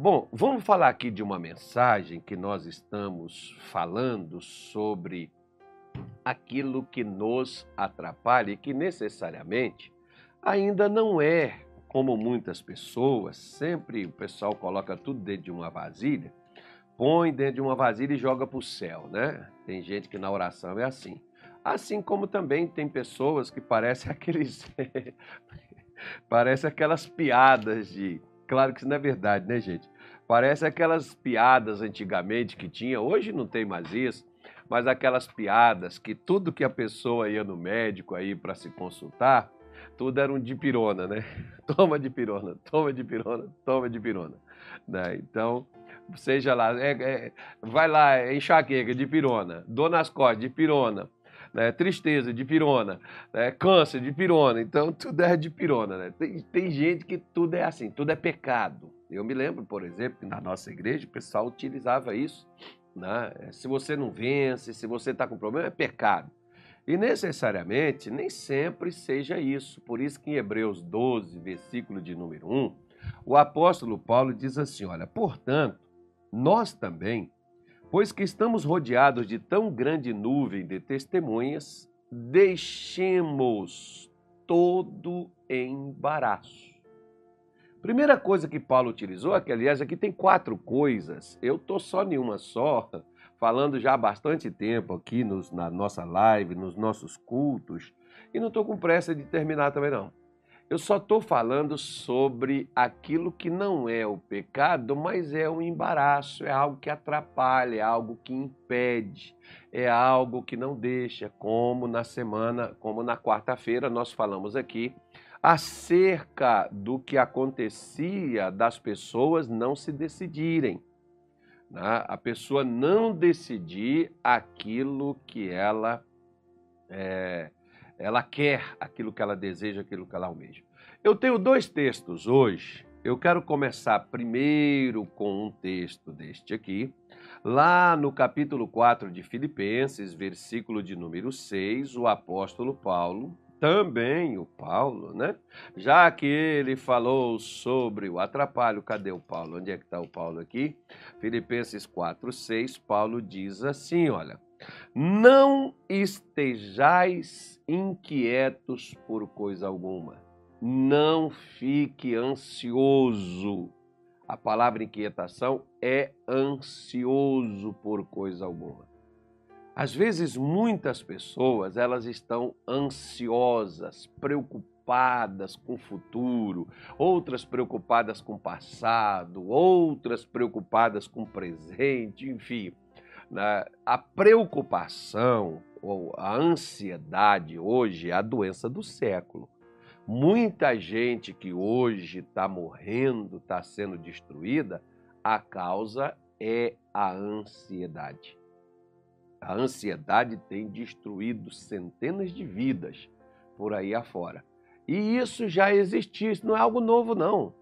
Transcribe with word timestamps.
Bom, 0.00 0.28
vamos 0.32 0.62
falar 0.62 0.90
aqui 0.90 1.10
de 1.10 1.24
uma 1.24 1.40
mensagem 1.40 2.20
que 2.20 2.36
nós 2.36 2.66
estamos 2.66 3.56
falando 3.62 4.40
sobre 4.40 5.28
aquilo 6.24 6.84
que 6.84 7.02
nos 7.02 7.66
atrapalha 7.76 8.52
e 8.52 8.56
que 8.56 8.72
necessariamente 8.72 9.92
ainda 10.40 10.88
não 10.88 11.20
é 11.20 11.62
como 11.88 12.16
muitas 12.16 12.62
pessoas, 12.62 13.36
sempre 13.36 14.06
o 14.06 14.12
pessoal 14.12 14.54
coloca 14.54 14.96
tudo 14.96 15.18
dentro 15.18 15.42
de 15.42 15.50
uma 15.50 15.68
vasilha, 15.68 16.32
põe 16.96 17.32
dentro 17.32 17.56
de 17.56 17.60
uma 17.60 17.74
vasilha 17.74 18.14
e 18.14 18.18
joga 18.18 18.46
para 18.46 18.58
o 18.58 18.62
céu, 18.62 19.08
né? 19.10 19.48
Tem 19.66 19.82
gente 19.82 20.08
que 20.08 20.16
na 20.16 20.30
oração 20.30 20.78
é 20.78 20.84
assim. 20.84 21.20
Assim 21.64 22.00
como 22.00 22.28
também 22.28 22.68
tem 22.68 22.88
pessoas 22.88 23.50
que 23.50 23.60
parecem 23.60 24.12
aqueles. 24.12 24.64
parece 26.28 26.68
aquelas 26.68 27.04
piadas 27.04 27.88
de. 27.88 28.22
Claro 28.48 28.72
que 28.72 28.80
isso 28.80 28.88
não 28.88 28.96
é 28.96 28.98
verdade, 28.98 29.46
né, 29.46 29.60
gente? 29.60 29.88
Parece 30.26 30.66
aquelas 30.66 31.14
piadas 31.14 31.82
antigamente 31.82 32.56
que 32.56 32.68
tinha, 32.68 32.98
hoje 32.98 33.30
não 33.30 33.46
tem 33.46 33.64
mais 33.64 33.92
isso, 33.92 34.26
mas 34.68 34.86
aquelas 34.86 35.26
piadas 35.26 35.98
que 35.98 36.14
tudo 36.14 36.52
que 36.52 36.64
a 36.64 36.70
pessoa 36.70 37.28
ia 37.28 37.44
no 37.44 37.56
médico 37.56 38.14
aí 38.14 38.34
para 38.34 38.54
se 38.54 38.70
consultar, 38.70 39.52
tudo 39.98 40.18
era 40.18 40.32
um 40.32 40.40
dipirona, 40.40 41.06
né? 41.06 41.24
Toma 41.76 41.98
de 41.98 42.08
pirona, 42.08 42.56
toma 42.70 42.90
de 42.90 43.04
pirona, 43.04 43.44
toma 43.64 43.90
de 43.90 44.00
pirona. 44.00 44.34
Né? 44.86 45.16
Então, 45.16 45.66
seja 46.16 46.54
lá, 46.54 46.72
é, 46.80 46.92
é, 46.92 47.32
vai 47.60 47.86
lá, 47.86 48.16
é 48.16 48.34
enxaqueca 48.34 48.94
de 48.94 49.06
pirona, 49.06 49.64
dor 49.68 49.90
nas 49.90 50.08
costas 50.08 50.40
de 50.40 50.48
pirona, 50.48 51.10
né? 51.52 51.72
tristeza 51.72 52.32
de 52.32 52.44
pirona, 52.44 53.00
né? 53.32 53.50
câncer 53.50 54.00
de 54.00 54.12
pirona, 54.12 54.60
então 54.60 54.92
tudo 54.92 55.22
é 55.22 55.36
de 55.36 55.50
pirona. 55.50 55.98
Né? 55.98 56.14
Tem, 56.18 56.40
tem 56.40 56.70
gente 56.70 57.04
que 57.04 57.18
tudo 57.18 57.54
é 57.54 57.64
assim, 57.64 57.90
tudo 57.90 58.10
é 58.10 58.16
pecado. 58.16 58.92
Eu 59.10 59.24
me 59.24 59.32
lembro, 59.32 59.64
por 59.64 59.84
exemplo, 59.84 60.18
que 60.20 60.26
na 60.26 60.40
nossa 60.40 60.70
igreja 60.70 61.06
o 61.06 61.10
pessoal 61.10 61.46
utilizava 61.46 62.14
isso. 62.14 62.46
Né? 62.94 63.32
Se 63.52 63.66
você 63.66 63.96
não 63.96 64.10
vence, 64.10 64.74
se 64.74 64.86
você 64.86 65.12
está 65.12 65.26
com 65.26 65.38
problema, 65.38 65.68
é 65.68 65.70
pecado. 65.70 66.30
E 66.86 66.96
necessariamente 66.96 68.10
nem 68.10 68.30
sempre 68.30 68.90
seja 68.90 69.38
isso. 69.38 69.80
Por 69.82 70.00
isso 70.00 70.20
que 70.20 70.30
em 70.30 70.34
Hebreus 70.36 70.82
12, 70.82 71.38
versículo 71.38 72.00
de 72.00 72.14
número 72.14 72.50
1, 72.50 72.74
o 73.26 73.36
apóstolo 73.36 73.98
Paulo 73.98 74.34
diz 74.34 74.56
assim: 74.56 74.86
olha, 74.86 75.06
portanto, 75.06 75.78
nós 76.32 76.72
também, 76.72 77.30
pois 77.90 78.12
que 78.12 78.22
estamos 78.22 78.64
rodeados 78.64 79.26
de 79.26 79.38
tão 79.38 79.70
grande 79.70 80.12
nuvem 80.12 80.66
de 80.66 80.80
testemunhas, 80.80 81.88
deixemos 82.10 84.10
todo 84.46 85.30
embaraço. 85.48 86.68
Primeira 87.80 88.18
coisa 88.18 88.48
que 88.48 88.58
Paulo 88.58 88.90
utilizou, 88.90 89.40
que 89.40 89.52
aliás 89.52 89.80
aqui 89.80 89.96
tem 89.96 90.10
quatro 90.10 90.58
coisas, 90.58 91.38
eu 91.40 91.56
estou 91.56 91.78
só 91.78 92.02
em 92.02 92.18
uma 92.18 92.36
só, 92.36 92.90
falando 93.38 93.78
já 93.78 93.94
há 93.94 93.96
bastante 93.96 94.50
tempo 94.50 94.94
aqui 94.94 95.22
nos, 95.22 95.52
na 95.52 95.70
nossa 95.70 96.04
live, 96.04 96.54
nos 96.54 96.76
nossos 96.76 97.16
cultos, 97.16 97.94
e 98.34 98.40
não 98.40 98.48
estou 98.48 98.64
com 98.64 98.76
pressa 98.76 99.14
de 99.14 99.24
terminar 99.24 99.70
também 99.70 99.90
não. 99.90 100.12
Eu 100.70 100.76
só 100.78 100.98
estou 100.98 101.18
falando 101.18 101.78
sobre 101.78 102.68
aquilo 102.76 103.32
que 103.32 103.48
não 103.48 103.88
é 103.88 104.06
o 104.06 104.18
pecado, 104.18 104.94
mas 104.94 105.32
é 105.32 105.48
um 105.48 105.62
embaraço, 105.62 106.44
é 106.44 106.50
algo 106.50 106.76
que 106.76 106.90
atrapalha, 106.90 107.76
é 107.76 107.80
algo 107.80 108.18
que 108.22 108.34
impede, 108.34 109.34
é 109.72 109.88
algo 109.88 110.42
que 110.42 110.58
não 110.58 110.76
deixa, 110.76 111.30
como 111.38 111.88
na 111.88 112.04
semana, 112.04 112.76
como 112.80 113.02
na 113.02 113.16
quarta-feira 113.16 113.88
nós 113.88 114.12
falamos 114.12 114.54
aqui, 114.54 114.94
acerca 115.42 116.68
do 116.70 116.98
que 116.98 117.16
acontecia 117.16 118.50
das 118.50 118.78
pessoas 118.78 119.48
não 119.48 119.74
se 119.74 119.90
decidirem. 119.90 120.82
Né? 121.70 122.04
A 122.06 122.16
pessoa 122.18 122.62
não 122.62 123.14
decidir 123.14 124.12
aquilo 124.22 125.14
que 125.26 125.48
ela 125.48 126.04
é, 126.90 127.50
ela 127.98 128.22
quer 128.22 128.76
aquilo 128.78 129.12
que 129.12 129.20
ela 129.20 129.34
deseja, 129.34 129.80
aquilo 129.80 130.06
que 130.06 130.14
ela 130.14 130.26
almeja. 130.26 130.62
Eu 131.02 131.16
tenho 131.16 131.38
dois 131.38 131.68
textos 131.68 132.26
hoje. 132.26 132.86
Eu 133.04 133.16
quero 133.16 133.42
começar 133.42 133.98
primeiro 134.00 135.06
com 135.06 135.46
um 135.46 135.50
texto 135.50 136.12
deste 136.12 136.52
aqui, 136.52 136.92
lá 137.44 137.96
no 137.96 138.12
capítulo 138.12 138.66
4 138.66 139.10
de 139.10 139.22
Filipenses, 139.22 140.12
versículo 140.12 140.82
de 140.82 140.96
número 140.96 141.30
6, 141.32 141.96
o 141.96 142.06
apóstolo 142.06 142.74
Paulo, 142.74 143.38
também 143.60 144.36
o 144.36 144.44
Paulo, 144.44 145.14
né? 145.14 145.34
Já 145.76 146.10
que 146.10 146.26
ele 146.26 146.76
falou 146.76 147.38
sobre 147.38 148.08
o 148.08 148.18
atrapalho, 148.18 148.82
cadê 148.82 149.10
o 149.10 149.20
Paulo? 149.20 149.58
Onde 149.58 149.70
é 149.70 149.78
que 149.78 149.84
está 149.84 150.00
o 150.00 150.08
Paulo 150.08 150.40
aqui? 150.40 150.76
Filipenses 151.20 151.86
4, 151.86 152.32
6, 152.32 152.78
Paulo 152.78 153.22
diz 153.22 153.64
assim: 153.64 154.08
olha, 154.10 154.40
não 154.94 155.74
estejais 155.88 157.60
inquietos 157.68 158.94
por 159.06 159.26
coisa 159.28 159.66
alguma, 159.66 160.16
não 160.60 161.30
fique 161.30 162.14
ansioso. 162.14 163.70
A 164.26 164.36
palavra 164.36 164.84
inquietação 164.84 165.62
é 165.80 166.12
ansioso 166.28 167.72
por 167.82 168.04
coisa 168.06 168.44
alguma. 168.44 168.86
Às 169.74 169.94
vezes 169.94 170.36
muitas 170.36 171.02
pessoas, 171.04 171.76
elas 171.76 172.04
estão 172.04 172.52
ansiosas, 172.66 174.06
preocupadas 174.20 175.54
com 175.54 175.74
o 175.74 175.78
futuro, 175.78 176.66
outras 176.98 177.44
preocupadas 177.44 178.20
com 178.20 178.34
o 178.34 178.38
passado, 178.38 179.46
outras 179.48 180.24
preocupadas 180.24 181.06
com 181.06 181.22
o 181.22 181.26
presente, 181.26 182.28
enfim. 182.28 182.72
Né? 183.30 183.64
A 183.84 183.98
preocupação 183.98 185.62
ou 185.80 186.14
a 186.16 186.34
ansiedade 186.36 187.58
hoje 187.58 188.10
é 188.10 188.14
a 188.14 188.22
doença 188.22 188.68
do 188.68 188.82
século. 188.82 189.48
Muita 190.06 190.78
gente 190.78 191.34
que 191.34 191.52
hoje 191.52 192.20
está 192.20 192.48
morrendo, 192.48 193.36
está 193.36 193.62
sendo 193.62 193.98
destruída, 193.98 194.82
a 195.22 195.38
causa 195.38 196.16
é 196.40 196.74
a 196.94 197.12
ansiedade. 197.12 198.38
A 199.40 199.54
ansiedade 199.54 200.36
tem 200.48 200.68
destruído 200.68 201.50
centenas 201.50 202.32
de 202.32 202.44
vidas 202.44 203.08
por 203.56 203.74
aí 203.74 203.94
afora. 203.94 204.44
E 204.86 205.18
isso 205.18 205.48
já 205.48 205.72
existia, 205.74 206.32
isso 206.32 206.46
não 206.46 206.56
é 206.56 206.60
algo 206.60 206.80
novo, 206.80 207.14
não. 207.14 207.52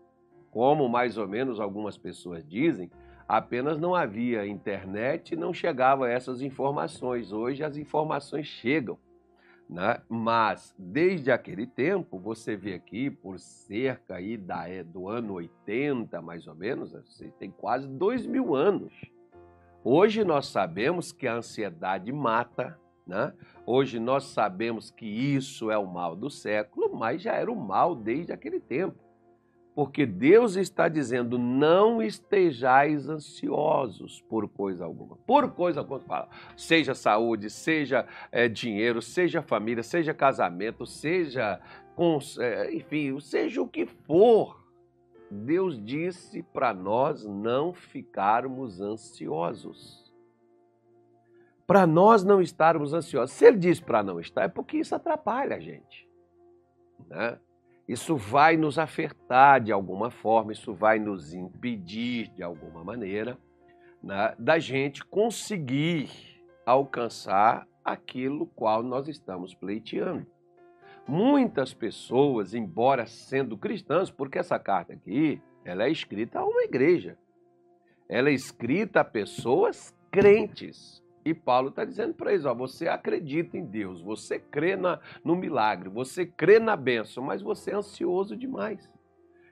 Como 0.50 0.88
mais 0.88 1.18
ou 1.18 1.26
menos 1.26 1.58
algumas 1.58 1.98
pessoas 1.98 2.46
dizem, 2.46 2.90
apenas 3.28 3.78
não 3.78 3.94
havia 3.94 4.46
internet 4.46 5.32
e 5.32 5.36
não 5.36 5.52
chegavam 5.52 6.06
essas 6.06 6.42
informações. 6.42 7.32
Hoje 7.32 7.62
as 7.62 7.76
informações 7.76 8.46
chegam. 8.46 8.98
Né? 9.68 10.00
Mas 10.08 10.74
desde 10.78 11.32
aquele 11.32 11.66
tempo, 11.66 12.20
você 12.20 12.56
vê 12.56 12.74
aqui, 12.74 13.10
por 13.10 13.38
cerca 13.40 14.14
aí 14.14 14.36
da, 14.36 14.68
é, 14.68 14.84
do 14.84 15.08
ano 15.08 15.34
80, 15.34 16.22
mais 16.22 16.46
ou 16.46 16.54
menos, 16.54 16.92
tem 17.38 17.50
quase 17.50 17.88
dois 17.88 18.24
mil 18.24 18.54
anos 18.54 18.92
Hoje 19.88 20.24
nós 20.24 20.48
sabemos 20.48 21.12
que 21.12 21.28
a 21.28 21.36
ansiedade 21.36 22.10
mata, 22.10 22.76
né? 23.06 23.32
Hoje 23.64 24.00
nós 24.00 24.24
sabemos 24.24 24.90
que 24.90 25.06
isso 25.06 25.70
é 25.70 25.78
o 25.78 25.86
mal 25.86 26.16
do 26.16 26.28
século, 26.28 26.92
mas 26.92 27.22
já 27.22 27.34
era 27.34 27.52
o 27.52 27.54
mal 27.54 27.94
desde 27.94 28.32
aquele 28.32 28.58
tempo. 28.58 28.98
Porque 29.76 30.06
Deus 30.06 30.56
está 30.56 30.88
dizendo: 30.88 31.38
não 31.38 32.00
estejais 32.00 33.10
ansiosos 33.10 34.22
por 34.22 34.48
coisa 34.48 34.86
alguma. 34.86 35.16
Por 35.18 35.50
coisa 35.52 35.80
alguma. 35.80 36.28
Seja 36.56 36.94
saúde, 36.94 37.50
seja 37.50 38.06
é, 38.32 38.48
dinheiro, 38.48 39.02
seja 39.02 39.42
família, 39.42 39.82
seja 39.82 40.14
casamento, 40.14 40.86
seja. 40.86 41.60
É, 42.40 42.74
enfim, 42.74 43.20
seja 43.20 43.60
o 43.60 43.68
que 43.68 43.86
for 43.86 44.66
Deus 45.30 45.82
disse 45.82 46.42
para 46.42 46.72
nós 46.72 47.26
não 47.26 47.74
ficarmos 47.74 48.80
ansiosos. 48.80 50.10
Para 51.66 51.86
nós 51.86 52.24
não 52.24 52.40
estarmos 52.40 52.94
ansiosos. 52.94 53.34
Se 53.36 53.44
ele 53.44 53.58
diz 53.58 53.78
para 53.80 54.02
não 54.02 54.20
estar, 54.20 54.44
é 54.44 54.48
porque 54.48 54.78
isso 54.78 54.94
atrapalha 54.94 55.56
a 55.56 55.60
gente. 55.60 56.08
Né? 57.08 57.38
Isso 57.88 58.16
vai 58.16 58.56
nos 58.56 58.78
afetar 58.78 59.60
de 59.60 59.70
alguma 59.70 60.10
forma, 60.10 60.52
isso 60.52 60.74
vai 60.74 60.98
nos 60.98 61.32
impedir 61.32 62.28
de 62.28 62.42
alguma 62.42 62.82
maneira 62.82 63.38
né, 64.02 64.34
da 64.38 64.58
gente 64.58 65.04
conseguir 65.04 66.10
alcançar 66.64 67.66
aquilo 67.84 68.46
qual 68.48 68.82
nós 68.82 69.06
estamos 69.06 69.54
pleiteando. 69.54 70.26
Muitas 71.06 71.72
pessoas, 71.72 72.52
embora 72.52 73.06
sendo 73.06 73.56
cristãs, 73.56 74.10
porque 74.10 74.38
essa 74.38 74.58
carta 74.58 74.92
aqui, 74.92 75.40
ela 75.64 75.84
é 75.84 75.90
escrita 75.90 76.40
a 76.40 76.44
uma 76.44 76.64
igreja. 76.64 77.16
Ela 78.08 78.30
é 78.30 78.32
escrita 78.32 79.00
a 79.00 79.04
pessoas 79.04 79.94
crentes. 80.10 81.02
E 81.26 81.34
Paulo 81.34 81.70
está 81.70 81.84
dizendo 81.84 82.14
para 82.14 82.32
eles: 82.32 82.44
ó, 82.44 82.54
você 82.54 82.86
acredita 82.86 83.58
em 83.58 83.64
Deus, 83.64 84.00
você 84.00 84.38
crê 84.38 84.76
na, 84.76 85.00
no 85.24 85.34
milagre, 85.34 85.88
você 85.88 86.24
crê 86.24 86.60
na 86.60 86.76
bênção, 86.76 87.20
mas 87.20 87.42
você 87.42 87.72
é 87.72 87.74
ansioso 87.74 88.36
demais. 88.36 88.88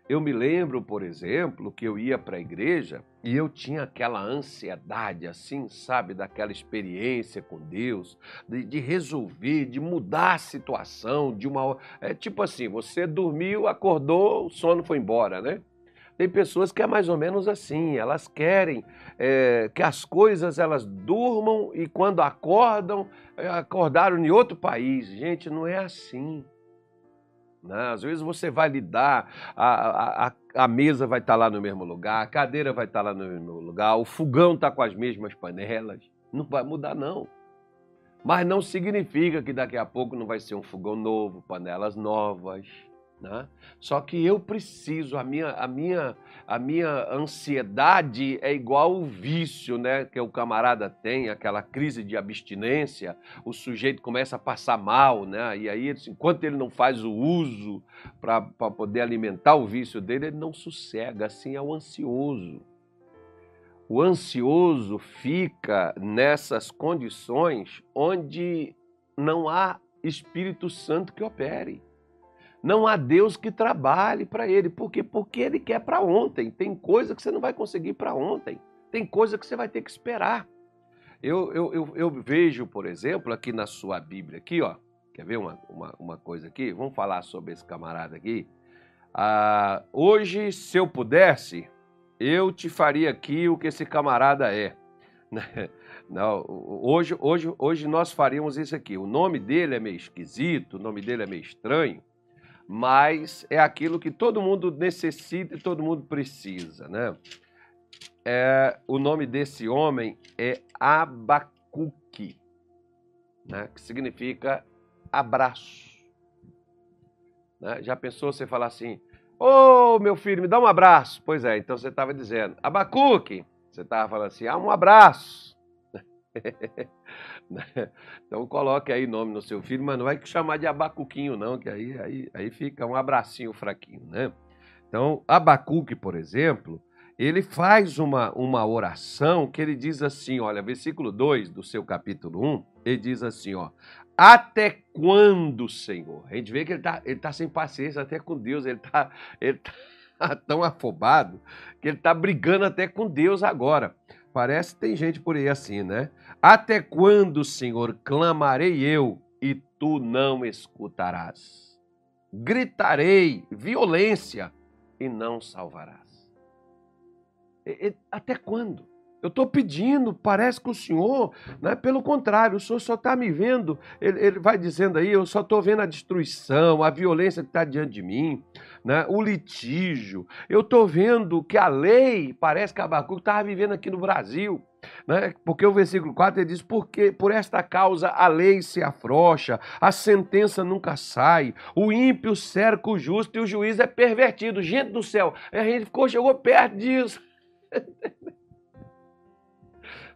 Eu 0.08 0.20
me 0.20 0.32
lembro, 0.32 0.80
por 0.80 1.02
exemplo, 1.02 1.72
que 1.72 1.84
eu 1.84 1.98
ia 1.98 2.16
para 2.16 2.36
a 2.36 2.40
igreja 2.40 3.02
e 3.24 3.34
eu 3.34 3.48
tinha 3.48 3.82
aquela 3.82 4.22
ansiedade, 4.22 5.26
assim, 5.26 5.66
sabe, 5.66 6.14
daquela 6.14 6.52
experiência 6.52 7.42
com 7.42 7.58
Deus, 7.58 8.16
de, 8.48 8.62
de 8.62 8.78
resolver, 8.78 9.64
de 9.64 9.80
mudar 9.80 10.34
a 10.34 10.38
situação, 10.38 11.36
de 11.36 11.48
uma. 11.48 11.76
É 12.00 12.14
tipo 12.14 12.40
assim, 12.40 12.68
você 12.68 13.04
dormiu, 13.04 13.66
acordou, 13.66 14.46
o 14.46 14.50
sono 14.50 14.84
foi 14.84 14.98
embora, 14.98 15.42
né? 15.42 15.60
Tem 16.16 16.28
pessoas 16.28 16.70
que 16.70 16.80
é 16.80 16.86
mais 16.86 17.08
ou 17.08 17.16
menos 17.16 17.48
assim, 17.48 17.96
elas 17.96 18.28
querem 18.28 18.84
é, 19.18 19.68
que 19.74 19.82
as 19.82 20.04
coisas 20.04 20.58
elas 20.58 20.86
durmam 20.86 21.72
e 21.74 21.88
quando 21.88 22.20
acordam, 22.20 23.08
é, 23.36 23.48
acordaram 23.48 24.18
em 24.18 24.30
outro 24.30 24.56
país. 24.56 25.08
Gente, 25.08 25.50
não 25.50 25.66
é 25.66 25.78
assim. 25.78 26.44
Né? 27.64 27.88
Às 27.92 28.02
vezes 28.02 28.22
você 28.22 28.48
vai 28.48 28.68
lidar, 28.68 29.28
a, 29.56 30.26
a, 30.26 30.32
a 30.54 30.68
mesa 30.68 31.06
vai 31.06 31.18
estar 31.18 31.34
lá 31.34 31.50
no 31.50 31.60
mesmo 31.60 31.82
lugar, 31.82 32.22
a 32.22 32.26
cadeira 32.26 32.72
vai 32.72 32.84
estar 32.84 33.02
lá 33.02 33.12
no 33.12 33.24
mesmo 33.24 33.52
lugar, 33.52 33.96
o 33.96 34.04
fogão 34.04 34.54
está 34.54 34.70
com 34.70 34.82
as 34.82 34.94
mesmas 34.94 35.34
panelas. 35.34 36.00
Não 36.32 36.44
vai 36.44 36.62
mudar, 36.62 36.94
não. 36.94 37.26
Mas 38.24 38.46
não 38.46 38.62
significa 38.62 39.42
que 39.42 39.52
daqui 39.52 39.76
a 39.76 39.84
pouco 39.84 40.14
não 40.14 40.26
vai 40.26 40.38
ser 40.38 40.54
um 40.54 40.62
fogão 40.62 40.94
novo, 40.94 41.42
panelas 41.42 41.96
novas. 41.96 42.66
Né? 43.20 43.48
Só 43.80 44.00
que 44.00 44.22
eu 44.24 44.38
preciso, 44.38 45.16
a 45.16 45.24
minha, 45.24 45.48
a, 45.50 45.66
minha, 45.66 46.16
a 46.46 46.58
minha 46.58 47.08
ansiedade 47.10 48.38
é 48.42 48.52
igual 48.52 48.94
o 48.94 49.04
vício 49.04 49.78
né, 49.78 50.04
que 50.04 50.20
o 50.20 50.28
camarada 50.28 50.90
tem, 50.90 51.30
aquela 51.30 51.62
crise 51.62 52.04
de 52.04 52.16
abstinência, 52.16 53.16
o 53.44 53.52
sujeito 53.52 54.02
começa 54.02 54.36
a 54.36 54.38
passar 54.38 54.76
mal, 54.76 55.24
né? 55.24 55.56
e 55.56 55.68
aí, 55.68 55.94
enquanto 56.08 56.44
ele 56.44 56.56
não 56.56 56.68
faz 56.68 57.02
o 57.02 57.12
uso 57.12 57.82
para 58.20 58.42
poder 58.42 59.00
alimentar 59.00 59.54
o 59.54 59.66
vício 59.66 60.00
dele, 60.00 60.26
ele 60.26 60.36
não 60.36 60.52
sossega, 60.52 61.26
assim 61.26 61.56
é 61.56 61.62
o 61.62 61.72
ansioso. 61.72 62.60
O 63.88 64.00
ansioso 64.00 64.98
fica 64.98 65.94
nessas 66.00 66.70
condições 66.70 67.82
onde 67.94 68.74
não 69.16 69.48
há 69.48 69.78
Espírito 70.02 70.70
Santo 70.70 71.12
que 71.12 71.22
opere. 71.22 71.82
Não 72.64 72.86
há 72.86 72.96
Deus 72.96 73.36
que 73.36 73.50
trabalhe 73.50 74.24
para 74.24 74.48
ele. 74.48 74.70
Por 74.70 74.90
quê? 74.90 75.02
Porque 75.02 75.42
ele 75.42 75.60
quer 75.60 75.80
para 75.80 76.00
ontem. 76.00 76.50
Tem 76.50 76.74
coisa 76.74 77.14
que 77.14 77.20
você 77.20 77.30
não 77.30 77.38
vai 77.38 77.52
conseguir 77.52 77.92
para 77.92 78.14
ontem. 78.14 78.58
Tem 78.90 79.04
coisa 79.04 79.36
que 79.36 79.46
você 79.46 79.54
vai 79.54 79.68
ter 79.68 79.82
que 79.82 79.90
esperar. 79.90 80.48
Eu, 81.22 81.52
eu, 81.52 81.74
eu, 81.74 81.92
eu, 81.94 82.10
vejo, 82.10 82.66
por 82.66 82.86
exemplo, 82.86 83.34
aqui 83.34 83.52
na 83.52 83.66
sua 83.66 84.00
Bíblia, 84.00 84.38
aqui, 84.38 84.62
ó. 84.62 84.76
Quer 85.12 85.26
ver 85.26 85.36
uma, 85.36 85.58
uma, 85.68 85.94
uma 85.98 86.16
coisa 86.16 86.46
aqui? 86.46 86.72
Vamos 86.72 86.94
falar 86.94 87.20
sobre 87.20 87.52
esse 87.52 87.62
camarada 87.62 88.16
aqui. 88.16 88.48
Ah, 89.12 89.82
hoje, 89.92 90.50
se 90.50 90.78
eu 90.78 90.88
pudesse, 90.88 91.68
eu 92.18 92.50
te 92.50 92.70
faria 92.70 93.10
aqui 93.10 93.46
o 93.46 93.58
que 93.58 93.66
esse 93.66 93.84
camarada 93.84 94.54
é. 94.54 94.74
Não, 96.08 96.42
hoje, 96.48 97.14
hoje, 97.20 97.52
hoje 97.58 97.86
nós 97.86 98.10
faríamos 98.10 98.56
isso 98.56 98.74
aqui. 98.74 98.96
O 98.96 99.06
nome 99.06 99.38
dele 99.38 99.74
é 99.74 99.80
meio 99.80 99.96
esquisito, 99.96 100.78
o 100.78 100.82
nome 100.82 101.02
dele 101.02 101.24
é 101.24 101.26
meio 101.26 101.42
estranho 101.42 102.02
mas 102.68 103.46
é 103.50 103.58
aquilo 103.58 103.98
que 103.98 104.10
todo 104.10 104.40
mundo 104.40 104.70
necessita 104.70 105.54
e 105.54 105.60
todo 105.60 105.82
mundo 105.82 106.02
precisa, 106.04 106.88
né? 106.88 107.16
É, 108.24 108.78
o 108.86 108.98
nome 108.98 109.26
desse 109.26 109.68
homem 109.68 110.18
é 110.38 110.62
Abacuque, 110.80 112.40
né? 113.46 113.68
que 113.74 113.80
significa 113.80 114.64
abraço. 115.12 115.92
Né? 117.60 117.82
Já 117.82 117.94
pensou 117.94 118.32
você 118.32 118.46
falar 118.46 118.66
assim, 118.66 118.98
ô 119.38 119.96
oh, 119.96 119.98
meu 119.98 120.16
filho, 120.16 120.40
me 120.40 120.48
dá 120.48 120.58
um 120.58 120.66
abraço? 120.66 121.22
Pois 121.22 121.44
é, 121.44 121.58
então 121.58 121.76
você 121.76 121.88
estava 121.88 122.14
dizendo, 122.14 122.56
Abacuque, 122.62 123.44
você 123.70 123.82
estava 123.82 124.08
falando 124.08 124.28
assim, 124.28 124.46
ah, 124.46 124.56
um 124.56 124.70
abraço. 124.70 125.53
então 128.26 128.46
coloque 128.46 128.92
aí 128.92 129.06
nome 129.06 129.32
no 129.32 129.42
seu 129.42 129.62
filho, 129.62 129.84
mas 129.84 129.98
não 129.98 130.04
vai 130.04 130.20
chamar 130.24 130.56
de 130.56 130.66
abacuquinho 130.66 131.36
não, 131.36 131.58
que 131.58 131.68
aí, 131.68 131.98
aí, 132.00 132.30
aí 132.34 132.50
fica 132.50 132.86
um 132.86 132.94
abracinho 132.94 133.52
fraquinho, 133.52 134.04
né? 134.06 134.32
Então, 134.88 135.24
Abacuque, 135.26 135.96
por 135.96 136.14
exemplo, 136.14 136.80
ele 137.18 137.42
faz 137.42 137.98
uma, 137.98 138.32
uma 138.32 138.64
oração 138.64 139.50
que 139.50 139.60
ele 139.60 139.74
diz 139.74 140.02
assim, 140.02 140.38
olha, 140.38 140.62
versículo 140.62 141.10
2 141.10 141.50
do 141.50 141.64
seu 141.64 141.84
capítulo 141.84 142.40
1, 142.40 142.64
ele 142.84 142.96
diz 142.98 143.22
assim, 143.24 143.54
ó, 143.54 143.70
até 144.16 144.82
quando, 144.92 145.68
Senhor? 145.68 146.24
A 146.30 146.36
gente 146.36 146.52
vê 146.52 146.64
que 146.64 146.72
ele 146.72 146.78
está 146.78 147.02
ele 147.04 147.18
tá 147.18 147.32
sem 147.32 147.48
paciência 147.48 148.02
até 148.02 148.20
com 148.20 148.38
Deus, 148.38 148.66
ele 148.66 148.76
está 148.76 149.10
ele 149.40 149.60
tá 150.16 150.36
tão 150.46 150.62
afobado 150.62 151.40
que 151.80 151.88
ele 151.88 151.96
está 151.96 152.14
brigando 152.14 152.64
até 152.64 152.86
com 152.86 153.08
Deus 153.08 153.42
agora. 153.42 153.96
Parece 154.34 154.74
que 154.74 154.80
tem 154.80 154.96
gente 154.96 155.20
por 155.20 155.36
aí 155.36 155.48
assim, 155.48 155.84
né? 155.84 156.10
Até 156.42 156.82
quando, 156.82 157.44
Senhor, 157.44 157.96
clamarei 158.02 158.82
eu 158.82 159.22
e 159.40 159.54
tu 159.78 160.00
não 160.00 160.44
escutarás? 160.44 161.80
Gritarei 162.32 163.46
violência 163.48 164.52
e 164.98 165.08
não 165.08 165.40
salvarás. 165.40 166.28
Até 168.10 168.34
quando? 168.34 168.84
Eu 169.24 169.28
estou 169.28 169.46
pedindo, 169.46 170.12
parece 170.12 170.60
que 170.60 170.68
o 170.68 170.74
senhor, 170.74 171.32
né, 171.58 171.74
pelo 171.74 172.02
contrário, 172.02 172.58
o 172.58 172.60
senhor 172.60 172.78
só 172.78 172.92
está 172.92 173.16
me 173.16 173.30
vendo, 173.30 173.78
ele, 173.98 174.20
ele, 174.22 174.38
vai 174.38 174.58
dizendo 174.58 174.98
aí, 174.98 175.10
eu 175.10 175.24
só 175.24 175.40
estou 175.40 175.62
vendo 175.62 175.80
a 175.80 175.86
destruição, 175.86 176.82
a 176.82 176.90
violência 176.90 177.42
que 177.42 177.48
está 177.48 177.64
diante 177.64 177.94
de 177.94 178.02
mim, 178.02 178.44
né, 178.84 179.06
o 179.08 179.22
litígio. 179.22 180.26
Eu 180.46 180.60
estou 180.60 180.86
vendo 180.86 181.42
que 181.42 181.56
a 181.56 181.68
lei, 181.68 182.34
parece 182.34 182.74
que 182.74 182.82
Abacuque 182.82 183.22
estava 183.22 183.42
vivendo 183.44 183.72
aqui 183.72 183.90
no 183.90 183.96
Brasil. 183.96 184.62
Né? 185.08 185.32
Porque 185.42 185.64
o 185.64 185.72
versículo 185.72 186.12
4 186.12 186.42
ele 186.42 186.48
diz: 186.50 186.60
porque 186.60 187.10
por 187.10 187.32
esta 187.32 187.62
causa 187.62 188.08
a 188.08 188.28
lei 188.28 188.60
se 188.60 188.82
afrouxa, 188.82 189.58
a 189.80 189.90
sentença 189.90 190.62
nunca 190.62 190.98
sai, 190.98 191.54
o 191.74 191.90
ímpio 191.90 192.36
cerca 192.36 192.90
o 192.90 192.98
justo 192.98 193.38
e 193.38 193.40
o 193.40 193.46
juiz 193.46 193.80
é 193.80 193.86
pervertido. 193.86 194.60
Gente 194.60 194.90
do 194.90 195.02
céu, 195.02 195.32
a 195.50 195.64
gente 195.64 195.86
ficou, 195.86 196.06
chegou 196.10 196.34
perto 196.34 196.76
disso. 196.76 197.22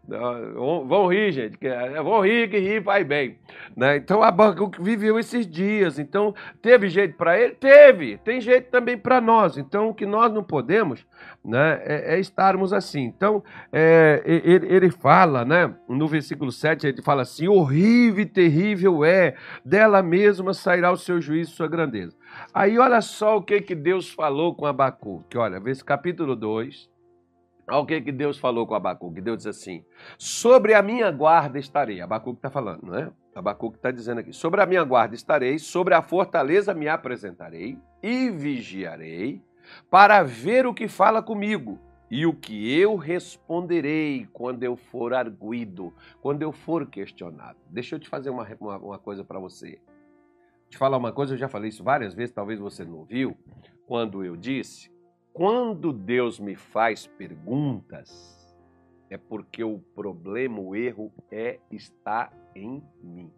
Vão 0.09 1.07
rir, 1.07 1.33
gente. 1.33 1.59
É, 1.67 2.03
vão 2.03 2.21
rir, 2.23 2.49
que 2.49 2.59
rir 2.59 2.81
vai 2.81 3.05
bem. 3.05 3.39
Né? 3.77 3.97
Então 3.97 4.23
Abacuque 4.23 4.83
viveu 4.83 5.19
esses 5.19 5.47
dias. 5.47 5.99
Então, 5.99 6.35
teve 6.63 6.89
jeito 6.89 7.15
para 7.17 7.39
ele? 7.39 7.55
Teve. 7.55 8.17
Tem 8.19 8.41
jeito 8.41 8.71
também 8.71 8.97
para 8.97 9.21
nós. 9.21 9.59
Então, 9.59 9.91
o 9.91 9.95
que 9.95 10.07
nós 10.07 10.33
não 10.33 10.43
podemos 10.43 11.05
né, 11.45 11.83
é, 11.85 12.15
é 12.15 12.21
estarmos 12.21 12.73
assim. 12.73 13.03
Então, 13.03 13.45
é, 13.71 14.23
ele, 14.25 14.67
ele, 14.75 14.91
fala, 14.91 15.45
né, 15.45 15.75
no 15.87 16.09
versículo 16.09 16.51
7, 16.51 16.87
ele 16.87 17.03
fala 17.03 17.23
assim: 17.23 17.47
horrível 17.47 18.23
e 18.23 18.27
terrível 18.27 19.05
é, 19.05 19.35
dela 19.63 20.03
mesma 20.03 20.55
sairá 20.55 20.91
o 20.91 20.97
seu 20.97 21.21
juízo 21.21 21.53
e 21.53 21.55
sua 21.55 21.69
grandeza. 21.69 22.17
Aí, 22.55 22.79
olha 22.79 23.03
só 23.03 23.37
o 23.37 23.43
que, 23.43 23.61
que 23.61 23.75
Deus 23.75 24.11
falou 24.11 24.55
com 24.55 24.65
Abacuque. 24.65 25.37
Olha, 25.37 25.61
vê 25.61 25.71
esse 25.71 25.85
capítulo 25.85 26.35
2 26.35 26.89
Olha 27.71 27.81
o 27.81 27.87
que, 27.87 28.01
que 28.01 28.13
Deus 28.13 28.39
falou 28.39 28.67
com 28.67 28.75
Abacuque. 28.75 29.21
Deus 29.21 29.39
diz 29.39 29.47
assim: 29.47 29.85
Sobre 30.17 30.73
a 30.73 30.81
minha 30.81 31.11
guarda 31.11 31.59
estarei. 31.59 32.01
Abacuque 32.01 32.39
está 32.39 32.49
falando, 32.49 32.83
não 32.83 32.95
é? 32.95 33.13
Abacuque 33.35 33.77
está 33.77 33.91
dizendo 33.91 34.21
aqui: 34.21 34.33
Sobre 34.33 34.63
a 34.63 34.67
minha 34.67 34.83
guarda 34.83 35.15
estarei, 35.15 35.59
sobre 35.59 35.95
a 35.95 36.01
fortaleza 36.01 36.73
me 36.73 36.89
apresentarei 36.89 37.79
e 38.03 38.31
vigiarei, 38.31 39.43
para 39.91 40.23
ver 40.23 40.67
o 40.67 40.73
que 40.73 40.89
fala 40.89 41.23
comigo 41.23 41.79
e 42.11 42.25
o 42.25 42.33
que 42.33 42.73
eu 42.79 42.97
responderei 42.97 44.27
quando 44.33 44.63
eu 44.65 44.75
for 44.75 45.13
arguído, 45.13 45.93
quando 46.23 46.43
eu 46.43 46.53
for 46.53 46.87
questionado. 46.87 47.59
Deixa 47.69 47.97
eu 47.97 48.01
te 48.01 48.09
fazer 48.09 48.31
uma, 48.31 48.49
uma, 48.59 48.79
uma 48.79 48.99
coisa 48.99 49.23
para 49.23 49.39
você. 49.39 49.79
Te 50.71 50.79
falar 50.79 50.97
uma 50.97 51.13
coisa, 51.13 51.35
eu 51.35 51.39
já 51.39 51.49
falei 51.49 51.69
isso 51.69 51.85
várias 51.85 52.15
vezes, 52.15 52.35
talvez 52.35 52.59
você 52.59 52.83
não 52.83 52.97
ouviu, 52.97 53.37
quando 53.87 54.25
eu 54.25 54.37
disse 54.37 54.91
quando 55.39 55.93
Deus 55.93 56.41
me 56.41 56.57
faz 56.57 57.07
perguntas, 57.07 58.53
é 59.09 59.17
porque 59.17 59.63
o 59.63 59.79
problema, 59.95 60.59
o 60.59 60.75
erro 60.75 61.13
é 61.31 61.61
está 61.71 62.33
em 62.57 62.83
mim. 63.01 63.31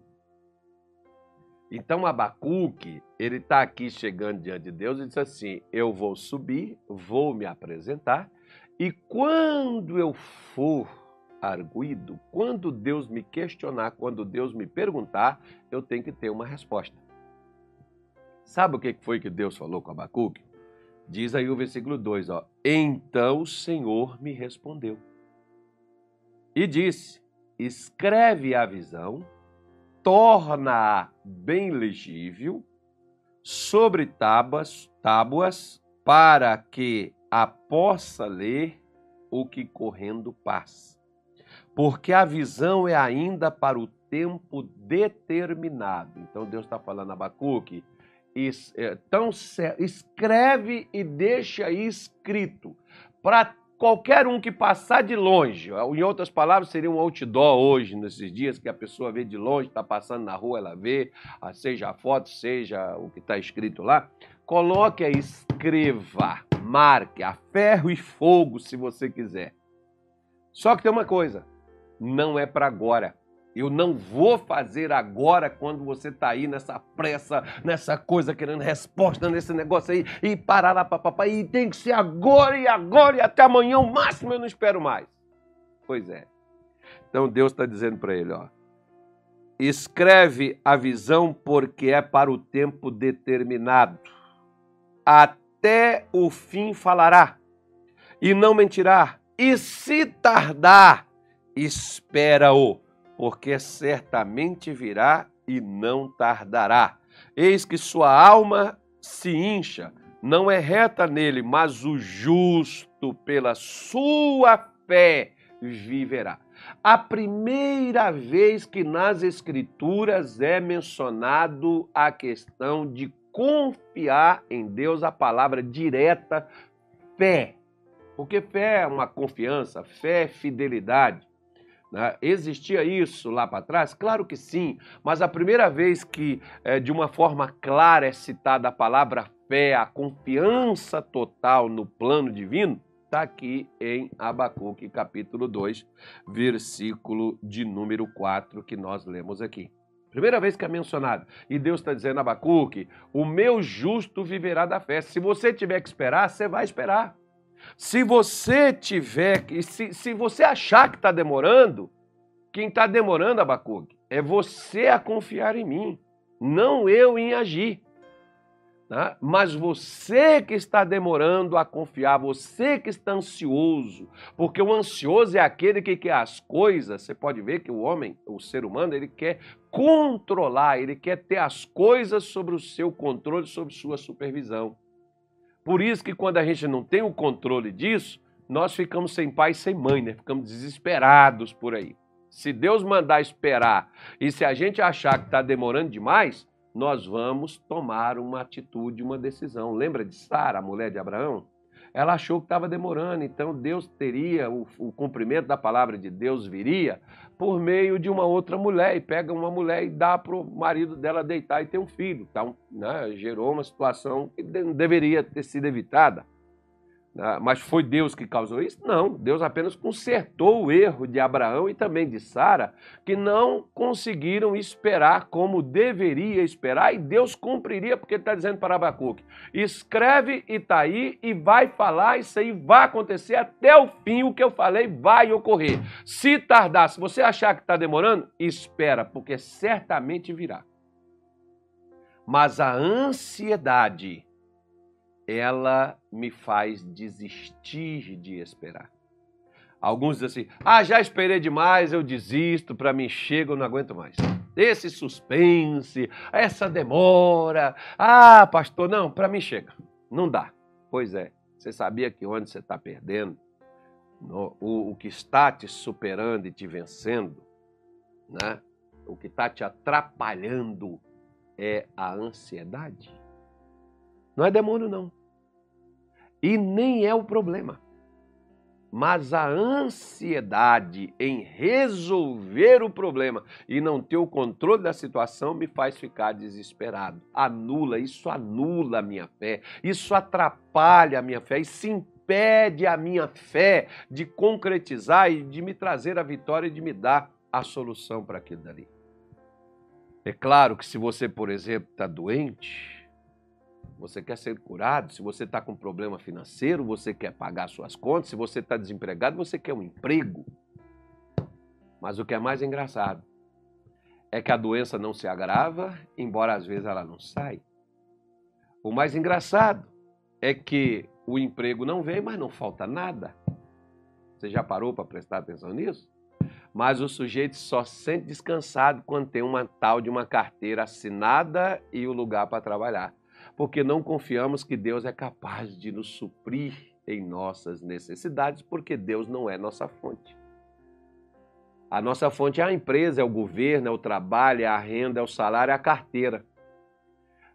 Então 1.70 2.06
Abacuque, 2.06 3.02
ele 3.18 3.36
está 3.36 3.60
aqui 3.60 3.90
chegando 3.90 4.40
diante 4.40 4.62
de 4.62 4.72
Deus 4.72 4.98
e 4.98 5.06
diz 5.06 5.18
assim: 5.18 5.60
Eu 5.70 5.92
vou 5.92 6.16
subir, 6.16 6.78
vou 6.88 7.34
me 7.34 7.44
apresentar, 7.44 8.30
e 8.78 8.90
quando 8.90 9.98
eu 9.98 10.14
for 10.14 10.88
arguído, 11.38 12.18
quando 12.32 12.72
Deus 12.72 13.08
me 13.08 13.22
questionar, 13.22 13.90
quando 13.90 14.24
Deus 14.24 14.54
me 14.54 14.66
perguntar, 14.66 15.38
eu 15.70 15.82
tenho 15.82 16.02
que 16.02 16.12
ter 16.12 16.30
uma 16.30 16.46
resposta. 16.46 16.96
Sabe 18.42 18.76
o 18.76 18.80
que 18.80 18.94
foi 19.02 19.20
que 19.20 19.28
Deus 19.28 19.54
falou 19.54 19.82
com 19.82 19.90
Abacuque? 19.90 20.49
Diz 21.10 21.34
aí 21.34 21.50
o 21.50 21.56
versículo 21.56 21.98
2, 21.98 22.30
ó. 22.30 22.46
Então 22.64 23.40
o 23.40 23.46
Senhor 23.46 24.22
me 24.22 24.32
respondeu 24.32 24.96
e 26.54 26.68
disse: 26.68 27.20
Escreve 27.58 28.54
a 28.54 28.64
visão, 28.64 29.26
torna-a 30.04 31.08
bem 31.24 31.72
legível 31.72 32.64
sobre 33.42 34.06
tábuas, 34.06 34.88
tábuas 35.02 35.82
para 36.04 36.56
que 36.56 37.12
a 37.28 37.44
possa 37.44 38.26
ler 38.26 38.80
o 39.32 39.44
que 39.44 39.64
correndo 39.64 40.32
passa. 40.32 40.96
Porque 41.74 42.12
a 42.12 42.24
visão 42.24 42.86
é 42.86 42.94
ainda 42.94 43.50
para 43.50 43.76
o 43.76 43.88
tempo 43.88 44.62
determinado. 44.62 46.20
Então 46.20 46.44
Deus 46.44 46.64
está 46.66 46.78
falando 46.78 47.10
a 47.10 47.14
Abacuque, 47.14 47.82
então 48.34 49.30
escreve 49.78 50.88
e 50.92 51.02
deixa 51.02 51.70
escrito 51.70 52.76
para 53.22 53.54
qualquer 53.80 54.26
um 54.26 54.38
que 54.38 54.52
passar 54.52 55.02
de 55.02 55.16
longe. 55.16 55.70
Em 55.70 56.02
outras 56.02 56.28
palavras, 56.28 56.68
seria 56.68 56.90
um 56.90 56.98
outdoor 56.98 57.58
hoje, 57.58 57.96
nesses 57.96 58.30
dias, 58.30 58.58
que 58.58 58.68
a 58.68 58.74
pessoa 58.74 59.10
vê 59.10 59.24
de 59.24 59.38
longe, 59.38 59.68
está 59.68 59.82
passando 59.82 60.24
na 60.24 60.36
rua, 60.36 60.58
ela 60.58 60.76
vê, 60.76 61.10
ah, 61.40 61.52
seja 61.54 61.88
a 61.88 61.94
foto, 61.94 62.28
seja 62.28 62.96
o 62.96 63.08
que 63.10 63.20
está 63.20 63.38
escrito 63.38 63.82
lá. 63.82 64.10
Coloque 64.44 65.02
aí, 65.02 65.18
escreva, 65.18 66.40
marque 66.62 67.22
a 67.22 67.34
ferro 67.52 67.90
e 67.90 67.96
fogo, 67.96 68.58
se 68.58 68.76
você 68.76 69.08
quiser. 69.08 69.54
Só 70.52 70.76
que 70.76 70.82
tem 70.82 70.92
uma 70.92 71.06
coisa, 71.06 71.46
não 71.98 72.38
é 72.38 72.44
para 72.44 72.66
agora. 72.66 73.14
Eu 73.54 73.68
não 73.68 73.94
vou 73.94 74.38
fazer 74.38 74.92
agora 74.92 75.50
quando 75.50 75.84
você 75.84 76.08
está 76.08 76.28
aí 76.28 76.46
nessa 76.46 76.78
pressa, 76.78 77.42
nessa 77.64 77.98
coisa, 77.98 78.34
querendo 78.34 78.62
resposta 78.62 79.28
nesse 79.28 79.52
negócio 79.52 79.92
aí, 79.92 80.04
e 80.22 80.36
parar 80.36 80.72
lá, 80.72 80.84
papapá, 80.84 81.26
e 81.26 81.42
tem 81.42 81.68
que 81.68 81.76
ser 81.76 81.92
agora 81.92 82.56
e 82.56 82.68
agora 82.68 83.16
e 83.16 83.20
até 83.20 83.42
amanhã, 83.42 83.78
o 83.78 83.92
máximo 83.92 84.32
eu 84.32 84.38
não 84.38 84.46
espero 84.46 84.80
mais. 84.80 85.06
Pois 85.84 86.08
é. 86.08 86.26
Então 87.08 87.28
Deus 87.28 87.50
está 87.50 87.66
dizendo 87.66 87.98
para 87.98 88.14
ele, 88.14 88.32
ó, 88.32 88.46
escreve 89.58 90.60
a 90.64 90.76
visão 90.76 91.34
porque 91.34 91.90
é 91.90 92.00
para 92.00 92.30
o 92.30 92.38
tempo 92.38 92.88
determinado. 92.88 93.98
Até 95.04 96.06
o 96.12 96.30
fim 96.30 96.72
falará, 96.72 97.36
e 98.22 98.32
não 98.32 98.54
mentirá, 98.54 99.16
e 99.36 99.58
se 99.58 100.06
tardar, 100.06 101.04
espera-o 101.56 102.78
porque 103.20 103.58
certamente 103.58 104.72
virá 104.72 105.26
e 105.46 105.60
não 105.60 106.10
tardará. 106.10 106.96
Eis 107.36 107.66
que 107.66 107.76
sua 107.76 108.10
alma 108.10 108.78
se 108.98 109.30
incha, 109.30 109.92
não 110.22 110.50
é 110.50 110.58
reta 110.58 111.06
nele, 111.06 111.42
mas 111.42 111.84
o 111.84 111.98
justo 111.98 113.12
pela 113.12 113.54
sua 113.54 114.56
fé 114.86 115.32
viverá. 115.60 116.38
A 116.82 116.96
primeira 116.96 118.10
vez 118.10 118.64
que 118.64 118.82
nas 118.82 119.22
Escrituras 119.22 120.40
é 120.40 120.58
mencionado 120.58 121.90
a 121.92 122.10
questão 122.10 122.90
de 122.90 123.12
confiar 123.30 124.42
em 124.48 124.66
Deus, 124.66 125.02
a 125.02 125.12
palavra 125.12 125.62
direta 125.62 126.48
fé. 127.18 127.54
Porque 128.16 128.40
fé 128.40 128.80
é 128.80 128.86
uma 128.86 129.06
confiança, 129.06 129.84
fé 129.84 130.22
é 130.22 130.28
fidelidade. 130.28 131.28
Né? 131.90 132.16
Existia 132.22 132.84
isso 132.84 133.30
lá 133.30 133.46
para 133.46 133.64
trás? 133.64 133.94
Claro 133.94 134.24
que 134.24 134.36
sim, 134.36 134.78
mas 135.02 135.20
a 135.20 135.28
primeira 135.28 135.68
vez 135.68 136.04
que 136.04 136.40
é, 136.62 136.78
de 136.78 136.92
uma 136.92 137.08
forma 137.08 137.54
clara 137.60 138.06
é 138.06 138.12
citada 138.12 138.68
a 138.68 138.72
palavra 138.72 139.26
fé, 139.48 139.74
a 139.74 139.84
confiança 139.84 141.02
total 141.02 141.68
no 141.68 141.84
plano 141.84 142.32
divino, 142.32 142.80
está 143.04 143.22
aqui 143.22 143.68
em 143.80 144.08
Abacuque, 144.16 144.88
capítulo 144.88 145.48
2, 145.48 145.84
versículo 146.28 147.36
de 147.42 147.64
número 147.64 148.06
4, 148.06 148.62
que 148.62 148.76
nós 148.76 149.04
lemos 149.04 149.42
aqui. 149.42 149.68
Primeira 150.10 150.40
vez 150.40 150.56
que 150.56 150.64
é 150.64 150.68
mencionado. 150.68 151.26
E 151.48 151.58
Deus 151.58 151.80
está 151.80 151.94
dizendo 151.94 152.18
a 152.18 152.20
Abacuque: 152.20 152.88
o 153.12 153.24
meu 153.24 153.62
justo 153.62 154.24
viverá 154.24 154.66
da 154.66 154.80
fé. 154.80 155.00
Se 155.00 155.20
você 155.20 155.52
tiver 155.52 155.80
que 155.80 155.88
esperar, 155.88 156.28
você 156.28 156.48
vai 156.48 156.64
esperar. 156.64 157.16
Se 157.76 158.02
você 158.04 158.72
tiver, 158.72 159.44
se, 159.62 159.92
se 159.92 160.14
você 160.14 160.42
achar 160.42 160.90
que 160.90 160.96
está 160.96 161.12
demorando, 161.12 161.90
quem 162.52 162.68
está 162.68 162.86
demorando, 162.86 163.40
Abacuque, 163.40 163.96
é 164.08 164.20
você 164.20 164.88
a 164.88 164.98
confiar 164.98 165.56
em 165.56 165.64
mim, 165.64 165.98
não 166.40 166.88
eu 166.88 167.18
em 167.18 167.32
agir. 167.32 167.80
Tá? 168.90 169.16
Mas 169.20 169.54
você 169.54 170.42
que 170.42 170.52
está 170.52 170.82
demorando 170.82 171.56
a 171.56 171.64
confiar, 171.64 172.18
você 172.18 172.76
que 172.76 172.90
está 172.90 173.12
ansioso, 173.12 174.08
porque 174.36 174.60
o 174.60 174.74
ansioso 174.74 175.38
é 175.38 175.40
aquele 175.40 175.80
que 175.80 175.96
quer 175.96 176.14
as 176.14 176.40
coisas. 176.40 177.02
Você 177.02 177.14
pode 177.14 177.40
ver 177.40 177.60
que 177.60 177.70
o 177.70 177.82
homem, 177.82 178.18
o 178.26 178.40
ser 178.40 178.64
humano, 178.64 178.92
ele 178.92 179.06
quer 179.06 179.38
controlar, 179.70 180.80
ele 180.80 180.96
quer 180.96 181.22
ter 181.22 181.36
as 181.36 181.64
coisas 181.64 182.24
sobre 182.24 182.52
o 182.52 182.58
seu 182.58 182.90
controle, 182.90 183.46
sobre 183.46 183.72
sua 183.72 183.96
supervisão. 183.96 184.76
Por 185.64 185.82
isso 185.82 186.02
que 186.02 186.14
quando 186.14 186.38
a 186.38 186.44
gente 186.44 186.66
não 186.66 186.82
tem 186.82 187.02
o 187.02 187.12
controle 187.12 187.70
disso, 187.70 188.20
nós 188.48 188.74
ficamos 188.74 189.14
sem 189.14 189.30
pai 189.30 189.52
e 189.52 189.54
sem 189.54 189.74
mãe, 189.74 190.02
né? 190.02 190.14
Ficamos 190.14 190.48
desesperados 190.48 191.52
por 191.52 191.74
aí. 191.74 191.94
Se 192.28 192.52
Deus 192.52 192.82
mandar 192.82 193.20
esperar 193.20 193.90
e 194.20 194.30
se 194.30 194.44
a 194.44 194.54
gente 194.54 194.80
achar 194.80 195.18
que 195.18 195.26
está 195.26 195.42
demorando 195.42 195.90
demais, 195.90 196.48
nós 196.74 197.06
vamos 197.06 197.58
tomar 197.68 198.18
uma 198.18 198.40
atitude, 198.40 199.02
uma 199.02 199.18
decisão. 199.18 199.74
Lembra 199.74 200.04
de 200.04 200.14
Sara, 200.14 200.60
a 200.60 200.62
mulher 200.62 200.90
de 200.90 200.98
Abraão? 200.98 201.46
Ela 201.92 202.14
achou 202.14 202.40
que 202.40 202.46
estava 202.46 202.68
demorando, 202.68 203.24
então 203.24 203.54
Deus 203.54 203.86
teria, 203.86 204.50
o, 204.50 204.66
o, 204.78 204.92
cumprimento 204.92 205.46
da 205.46 205.56
palavra 205.56 205.98
de 205.98 206.10
Deus 206.10 206.46
viria 206.46 207.00
por 207.36 207.58
meio 207.58 207.98
de 207.98 208.08
uma 208.08 208.24
outra 208.24 208.56
mulher, 208.58 208.96
e 208.96 209.00
pega 209.00 209.32
uma 209.32 209.50
mulher 209.50 209.82
e 209.84 209.90
dá 209.90 210.16
para 210.18 210.36
o 210.36 210.44
marido 210.44 210.94
dela 210.94 211.24
deitar 211.24 211.62
e 211.62 211.66
ter 211.66 211.78
um 211.78 211.86
filho. 211.86 212.26
Então, 212.30 212.56
né, 212.70 213.12
gerou 213.16 213.52
uma 213.52 213.64
situação 213.64 214.30
que 214.36 214.42
deveria 214.42 215.22
ter 215.22 215.42
sido 215.42 215.66
evitada. 215.66 216.24
Né? 217.14 217.38
Mas 217.40 217.60
foi 217.60 217.82
Deus 217.82 218.14
que 218.14 218.26
causou 218.26 218.62
isso? 218.62 218.78
Não, 218.84 219.08
Deus 219.08 219.42
apenas 219.42 219.74
consertou 219.74 220.64
o 220.64 220.72
erro 220.72 221.06
de 221.06 221.18
Abraão 221.18 221.68
e 221.68 221.74
também 221.74 222.08
de 222.08 222.20
Sara, 222.20 222.72
que 223.04 223.16
não 223.16 223.66
conseguiram 223.74 224.54
esperar 224.54 225.26
como 225.26 225.62
deveria 225.62 226.42
esperar, 226.42 226.94
e 226.94 226.98
Deus 226.98 227.34
cumpriria, 227.34 227.96
porque 227.96 228.14
ele 228.14 228.22
está 228.22 228.34
dizendo 228.34 228.58
para 228.58 228.76
Abacuque: 228.76 229.24
escreve 229.52 230.44
e 230.48 230.54
está 230.54 230.78
aí, 230.78 231.18
e 231.22 231.34
vai 231.34 231.68
falar, 231.68 232.18
isso 232.18 232.38
aí 232.38 232.52
vai 232.52 232.84
acontecer 232.84 233.34
até 233.34 233.76
o 233.76 233.88
fim, 234.04 234.22
o 234.22 234.32
que 234.32 234.42
eu 234.42 234.50
falei 234.50 234.86
vai 234.86 235.32
ocorrer. 235.32 235.80
Se 236.04 236.38
tardar, 236.38 236.88
se 236.88 237.00
você 237.00 237.22
achar 237.22 237.54
que 237.54 237.62
está 237.62 237.76
demorando, 237.76 238.28
espera, 238.38 239.04
porque 239.04 239.36
certamente 239.36 240.32
virá. 240.32 240.64
Mas 242.26 242.60
a 242.60 242.72
ansiedade, 242.72 244.24
ela 245.30 245.98
me 246.10 246.30
faz 246.30 246.82
desistir 246.82 248.16
de 248.16 248.38
esperar. 248.38 248.90
Alguns 249.80 250.18
dizem 250.18 250.44
assim: 250.44 250.52
ah, 250.64 250.82
já 250.82 251.00
esperei 251.00 251.40
demais, 251.40 251.92
eu 251.92 252.02
desisto, 252.02 252.74
para 252.74 252.92
mim 252.92 253.08
chega, 253.08 253.52
eu 253.52 253.56
não 253.56 253.64
aguento 253.64 253.94
mais. 253.94 254.16
Esse 254.56 254.90
suspense, 254.90 256.10
essa 256.32 256.68
demora. 256.68 257.74
Ah, 257.96 258.46
pastor, 258.46 258.88
não, 258.88 259.10
para 259.10 259.28
mim 259.28 259.40
chega. 259.40 259.72
Não 260.10 260.28
dá. 260.28 260.52
Pois 260.90 261.14
é, 261.14 261.32
você 261.56 261.72
sabia 261.72 262.10
que 262.10 262.26
onde 262.26 262.50
você 262.50 262.58
está 262.58 262.76
perdendo, 262.76 263.38
o, 264.20 264.90
o 264.90 264.96
que 264.96 265.08
está 265.08 265.50
te 265.50 265.66
superando 265.66 266.46
e 266.46 266.52
te 266.52 266.66
vencendo, 266.66 267.42
né? 268.28 268.60
o 269.06 269.16
que 269.16 269.28
está 269.28 269.48
te 269.48 269.64
atrapalhando 269.64 271.00
é 271.56 271.86
a 271.96 272.12
ansiedade? 272.12 273.14
Não 274.36 274.44
é 274.44 274.50
demônio, 274.50 274.88
não. 274.88 275.12
E 276.42 276.56
nem 276.56 277.06
é 277.06 277.14
o 277.14 277.24
problema. 277.24 277.80
Mas 278.92 279.32
a 279.32 279.48
ansiedade 279.48 281.14
em 281.18 281.42
resolver 281.42 282.82
o 282.82 282.90
problema 282.90 283.44
e 283.68 283.80
não 283.80 284.02
ter 284.02 284.16
o 284.16 284.26
controle 284.26 284.82
da 284.82 284.92
situação 284.92 285.54
me 285.54 285.68
faz 285.68 285.96
ficar 285.96 286.32
desesperado. 286.32 287.22
Anula, 287.32 288.00
isso 288.00 288.28
anula 288.28 288.98
a 288.98 289.02
minha 289.02 289.28
fé, 289.38 289.60
isso 289.82 290.12
atrapalha 290.12 291.20
a 291.20 291.22
minha 291.22 291.40
fé, 291.40 291.60
isso 291.60 291.86
impede 291.86 292.84
a 292.84 292.96
minha 292.96 293.28
fé 293.28 293.86
de 294.10 294.26
concretizar 294.26 295.30
e 295.30 295.44
de 295.44 295.62
me 295.62 295.72
trazer 295.72 296.18
a 296.18 296.24
vitória 296.24 296.66
e 296.66 296.70
de 296.70 296.80
me 296.80 296.92
dar 296.92 297.30
a 297.52 297.62
solução 297.62 298.24
para 298.24 298.38
aquilo 298.38 298.62
dali. 298.62 298.88
É 300.24 300.32
claro 300.32 300.76
que 300.76 300.84
se 300.84 300.98
você, 300.98 301.28
por 301.28 301.48
exemplo, 301.48 301.88
está 301.90 302.06
doente, 302.06 302.99
você 304.00 304.22
quer 304.22 304.38
ser 304.38 304.58
curado, 304.58 305.12
se 305.12 305.20
você 305.20 305.44
está 305.44 305.60
com 305.60 305.76
problema 305.76 306.18
financeiro, 306.18 306.82
você 306.82 307.12
quer 307.12 307.32
pagar 307.32 307.68
suas 307.68 307.94
contas, 307.94 308.30
se 308.30 308.36
você 308.36 308.60
está 308.60 308.76
desempregado, 308.76 309.36
você 309.36 309.58
quer 309.58 309.74
um 309.74 309.82
emprego. 309.82 310.46
Mas 312.00 312.18
o 312.18 312.24
que 312.24 312.32
é 312.32 312.38
mais 312.38 312.62
engraçado 312.62 313.22
é 314.32 314.40
que 314.40 314.50
a 314.50 314.56
doença 314.56 314.98
não 314.98 315.12
se 315.12 315.28
agrava, 315.28 315.98
embora 316.16 316.54
às 316.54 316.66
vezes 316.66 316.86
ela 316.86 317.04
não 317.04 317.20
sai. 317.20 317.60
O 318.82 318.90
mais 318.90 319.14
engraçado 319.14 319.86
é 320.40 320.54
que 320.54 321.06
o 321.26 321.38
emprego 321.38 321.84
não 321.84 322.02
vem, 322.02 322.22
mas 322.22 322.38
não 322.38 322.48
falta 322.48 322.86
nada. 322.86 323.36
Você 324.38 324.48
já 324.48 324.62
parou 324.62 324.94
para 324.94 325.04
prestar 325.04 325.38
atenção 325.38 325.74
nisso? 325.74 326.08
Mas 326.72 327.02
o 327.02 327.08
sujeito 327.08 327.56
só 327.56 327.84
sente 327.84 328.26
descansado 328.26 329.02
quando 329.04 329.28
tem 329.28 329.42
uma 329.42 329.66
tal 329.66 330.00
de 330.00 330.08
uma 330.08 330.24
carteira 330.24 330.84
assinada 330.84 331.82
e 331.92 332.06
o 332.06 332.12
lugar 332.14 332.46
para 332.46 332.62
trabalhar. 332.62 333.19
Porque 333.60 333.84
não 333.84 334.02
confiamos 334.02 334.64
que 334.64 334.74
Deus 334.74 335.04
é 335.04 335.12
capaz 335.12 335.76
de 335.76 335.92
nos 335.92 336.08
suprir 336.08 336.72
em 337.06 337.22
nossas 337.22 337.82
necessidades, 337.82 338.62
porque 338.62 338.96
Deus 338.96 339.28
não 339.28 339.50
é 339.50 339.58
nossa 339.58 339.86
fonte. 339.86 340.34
A 341.90 342.00
nossa 342.00 342.30
fonte 342.30 342.62
é 342.62 342.64
a 342.64 342.72
empresa, 342.72 343.20
é 343.20 343.24
o 343.24 343.28
governo, 343.28 343.88
é 343.88 343.90
o 343.90 343.98
trabalho, 343.98 344.62
é 344.62 344.66
a 344.66 344.78
renda, 344.78 345.20
é 345.20 345.22
o 345.22 345.26
salário, 345.26 345.72
é 345.72 345.74
a 345.74 345.78
carteira. 345.78 346.42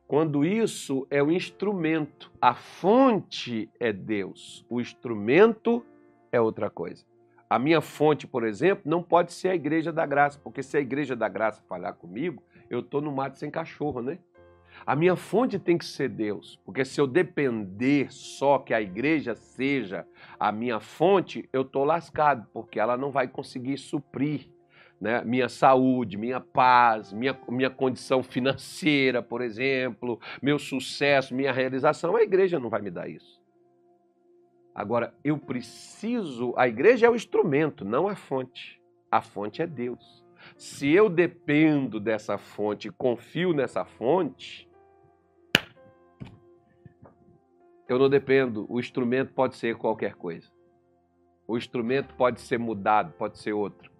Quando 0.07 0.45
isso 0.45 1.07
é 1.09 1.23
o 1.23 1.31
instrumento, 1.31 2.31
a 2.39 2.53
fonte 2.53 3.67
é 3.79 3.91
Deus, 3.91 4.63
o 4.69 4.79
instrumento 4.79 5.83
é 6.31 6.39
outra 6.39 6.69
coisa. 6.69 7.03
A 7.49 7.57
minha 7.57 7.81
fonte, 7.81 8.27
por 8.27 8.43
exemplo, 8.43 8.83
não 8.85 9.01
pode 9.01 9.33
ser 9.33 9.49
a 9.49 9.55
Igreja 9.55 9.91
da 9.91 10.05
Graça, 10.05 10.39
porque 10.43 10.61
se 10.61 10.77
a 10.77 10.81
Igreja 10.81 11.15
da 11.15 11.27
Graça 11.27 11.63
falhar 11.67 11.95
comigo, 11.95 12.43
eu 12.69 12.81
estou 12.81 13.01
no 13.01 13.11
mato 13.11 13.39
sem 13.39 13.49
cachorro, 13.49 14.03
né? 14.03 14.19
A 14.85 14.95
minha 14.95 15.15
fonte 15.15 15.57
tem 15.57 15.79
que 15.79 15.85
ser 15.85 16.09
Deus, 16.09 16.61
porque 16.63 16.85
se 16.85 17.01
eu 17.01 17.07
depender 17.07 18.11
só 18.11 18.59
que 18.59 18.71
a 18.71 18.79
igreja 18.79 19.33
seja 19.33 20.05
a 20.39 20.51
minha 20.51 20.79
fonte, 20.79 21.49
eu 21.51 21.63
estou 21.63 21.83
lascado, 21.83 22.47
porque 22.53 22.79
ela 22.79 22.95
não 22.95 23.09
vai 23.09 23.27
conseguir 23.27 23.77
suprir 23.79 24.47
né, 25.01 25.23
minha 25.25 25.49
saúde, 25.49 26.17
minha 26.17 26.39
paz, 26.39 27.11
minha, 27.11 27.35
minha 27.49 27.69
condição 27.69 28.21
financeira, 28.21 29.23
por 29.23 29.41
exemplo, 29.41 30.19
meu 30.39 30.59
sucesso, 30.59 31.33
minha 31.33 31.51
realização. 31.51 32.15
A 32.15 32.21
igreja 32.21 32.59
não 32.59 32.69
vai 32.69 32.81
me 32.81 32.91
dar 32.91 33.09
isso. 33.09 33.41
Agora, 34.73 35.15
eu 35.23 35.37
preciso. 35.37 36.53
A 36.57 36.67
igreja 36.67 37.07
é 37.07 37.09
o 37.09 37.15
instrumento, 37.15 37.83
não 37.83 38.07
a 38.07 38.15
fonte. 38.15 38.79
A 39.09 39.21
fonte 39.21 39.61
é 39.61 39.67
Deus. 39.67 40.23
Se 40.57 40.91
eu 40.91 41.09
dependo 41.09 41.99
dessa 41.99 42.37
fonte, 42.37 42.91
confio 42.91 43.53
nessa 43.53 43.83
fonte, 43.83 44.64
eu 47.87 47.99
não 47.99 48.09
dependo. 48.09 48.65
O 48.69 48.79
instrumento 48.79 49.33
pode 49.33 49.55
ser 49.55 49.75
qualquer 49.75 50.15
coisa. 50.15 50.49
O 51.47 51.57
instrumento 51.57 52.13
pode 52.15 52.41
ser 52.41 52.57
mudado, 52.57 53.13
pode 53.13 53.37
ser 53.37 53.53
outro. 53.53 53.91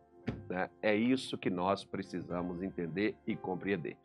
Né? 0.49 0.69
É 0.81 0.95
isso 0.95 1.37
que 1.37 1.49
nós 1.49 1.83
precisamos 1.83 2.61
entender 2.61 3.15
e 3.27 3.35
compreender. 3.35 3.97